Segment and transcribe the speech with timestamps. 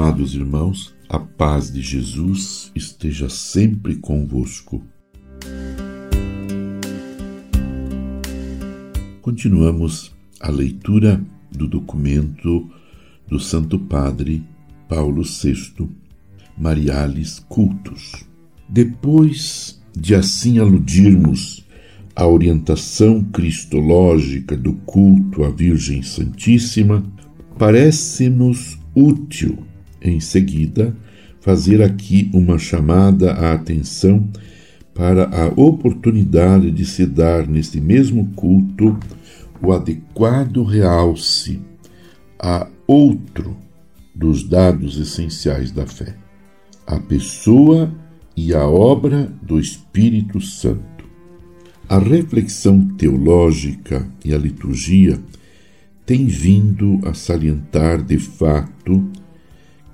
[0.00, 4.80] Amados irmãos, a paz de Jesus esteja sempre convosco.
[9.20, 12.70] Continuamos a leitura do documento
[13.26, 14.46] do Santo Padre
[14.88, 15.88] Paulo VI,
[16.56, 18.24] Mariales Cultus.
[18.68, 21.66] Depois de assim aludirmos
[22.14, 27.02] à orientação cristológica do culto à Virgem Santíssima,
[27.58, 29.66] parece-nos útil,
[30.08, 30.94] em seguida,
[31.40, 34.28] fazer aqui uma chamada à atenção
[34.94, 38.98] para a oportunidade de se dar neste mesmo culto
[39.62, 41.60] o adequado realce
[42.38, 43.56] a outro
[44.14, 46.16] dos dados essenciais da fé,
[46.86, 47.92] a pessoa
[48.36, 51.04] e a obra do Espírito Santo.
[51.88, 55.18] A reflexão teológica e a liturgia
[56.04, 59.10] têm vindo a salientar de fato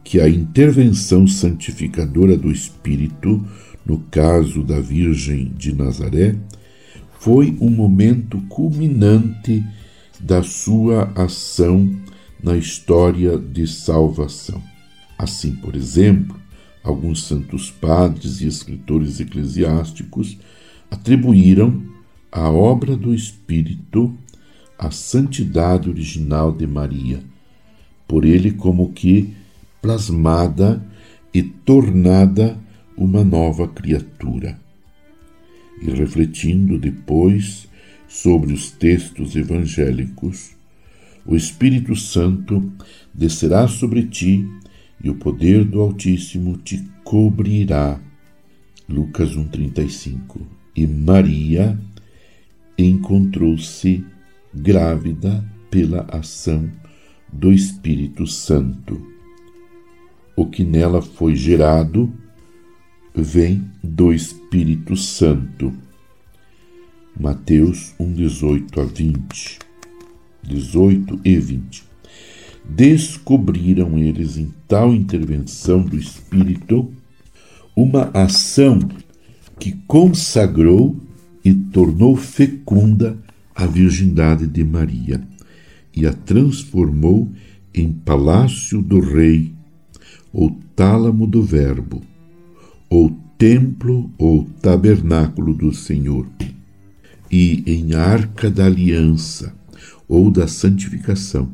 [0.05, 3.43] que a intervenção santificadora do Espírito,
[3.85, 6.37] no caso da Virgem de Nazaré,
[7.19, 9.65] foi um momento culminante
[10.21, 11.91] da sua ação
[12.43, 14.63] na história de salvação.
[15.17, 16.39] Assim, por exemplo,
[16.83, 20.37] alguns santos padres e escritores eclesiásticos
[20.91, 21.83] atribuíram
[22.31, 24.15] à obra do Espírito
[24.79, 27.23] a santidade original de Maria,
[28.07, 29.35] por ele como que
[29.85, 30.83] plasmada
[31.35, 32.59] e tornada
[32.97, 34.59] uma nova criatura.
[35.83, 37.69] E refletindo depois
[38.09, 40.53] sobre os textos evangélicos,
[41.27, 42.73] o Espírito Santo
[43.13, 44.49] descerá sobre ti
[45.03, 48.01] e o poder do Altíssimo te cobrirá.
[48.89, 50.41] Lucas 1,35
[50.75, 51.79] E Maria
[52.79, 54.03] encontrou-se
[54.55, 56.71] grávida pela ação
[57.31, 59.14] do Espírito Santo
[60.45, 62.13] o que nela foi gerado
[63.15, 65.73] vem do Espírito Santo.
[67.19, 69.59] Mateus 1, 18 a 20.
[70.43, 71.85] 18 e 20.
[72.69, 76.93] Descobriram eles em tal intervenção do Espírito
[77.75, 78.79] uma ação
[79.59, 80.97] que consagrou
[81.43, 83.17] e tornou fecunda
[83.55, 85.27] a virgindade de Maria
[85.95, 87.31] e a transformou
[87.73, 89.55] em palácio do Rei
[90.35, 92.03] ou tálamo do Verbo,
[92.91, 96.27] ou templo ou tabernáculo do Senhor,
[97.31, 99.55] e em arca da aliança
[100.09, 101.49] ou da santificação,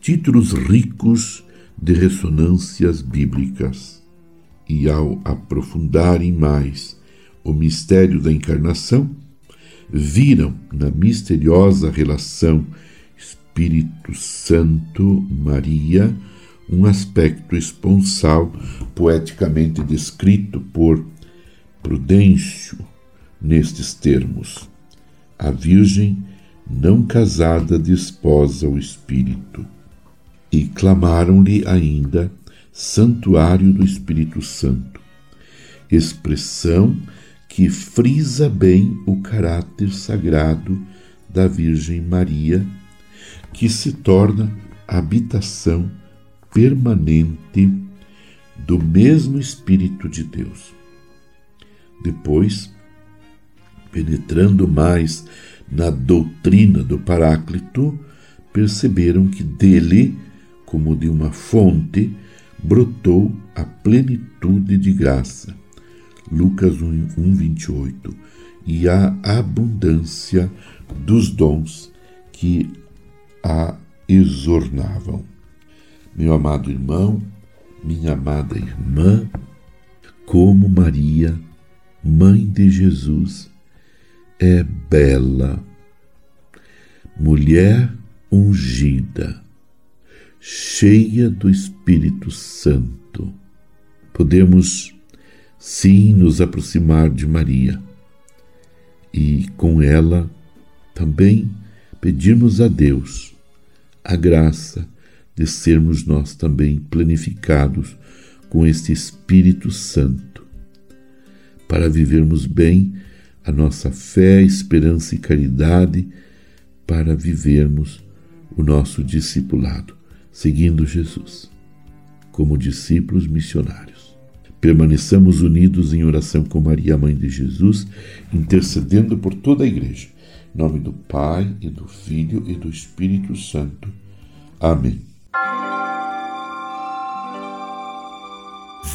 [0.00, 1.44] títulos ricos
[1.80, 4.00] de ressonâncias bíblicas.
[4.68, 6.96] E ao aprofundarem mais
[7.42, 9.10] o mistério da encarnação,
[9.92, 12.64] viram na misteriosa relação
[13.18, 16.14] Espírito Santo Maria
[16.70, 18.52] um aspecto esponsal
[18.94, 21.04] poeticamente descrito por
[21.82, 22.78] Prudêncio
[23.40, 24.68] nestes termos:
[25.38, 26.22] A Virgem
[26.70, 29.66] não casada desposa o Espírito.
[30.52, 32.30] E clamaram-lhe ainda
[32.72, 35.00] Santuário do Espírito Santo,
[35.90, 36.96] expressão
[37.48, 40.80] que frisa bem o caráter sagrado
[41.28, 42.64] da Virgem Maria,
[43.52, 44.50] que se torna
[44.88, 45.90] habitação
[46.52, 47.70] permanente
[48.58, 50.74] do mesmo Espírito de Deus.
[52.02, 52.72] Depois,
[53.92, 55.24] penetrando mais
[55.70, 57.98] na doutrina do Paráclito,
[58.52, 60.16] perceberam que dele,
[60.64, 62.14] como de uma fonte,
[62.62, 65.56] brotou a plenitude de graça.
[66.30, 68.14] Lucas 1, 1 28.
[68.66, 70.50] E a abundância
[71.04, 71.92] dos dons
[72.32, 72.70] que
[73.42, 73.76] a
[74.08, 75.24] exornavam.
[76.20, 77.22] Meu amado irmão,
[77.82, 79.26] minha amada irmã,
[80.26, 81.40] como Maria,
[82.04, 83.50] mãe de Jesus,
[84.38, 85.64] é bela,
[87.18, 87.90] mulher
[88.30, 89.42] ungida,
[90.38, 93.32] cheia do Espírito Santo.
[94.12, 94.94] Podemos
[95.58, 97.82] sim nos aproximar de Maria
[99.10, 100.30] e com ela
[100.94, 101.50] também
[101.98, 103.34] pedirmos a Deus
[104.04, 104.86] a graça
[105.34, 107.96] de sermos nós também planificados
[108.48, 110.44] com este Espírito Santo,
[111.68, 112.92] para vivermos bem
[113.44, 116.06] a nossa fé, esperança e caridade,
[116.86, 118.02] para vivermos
[118.56, 119.96] o nosso discipulado,
[120.32, 121.50] seguindo Jesus,
[122.32, 124.16] como discípulos missionários.
[124.60, 127.86] Permaneçamos unidos em oração com Maria, Mãe de Jesus,
[128.32, 130.08] intercedendo por toda a Igreja.
[130.54, 133.88] Em nome do Pai, e do Filho e do Espírito Santo.
[134.58, 135.09] Amém.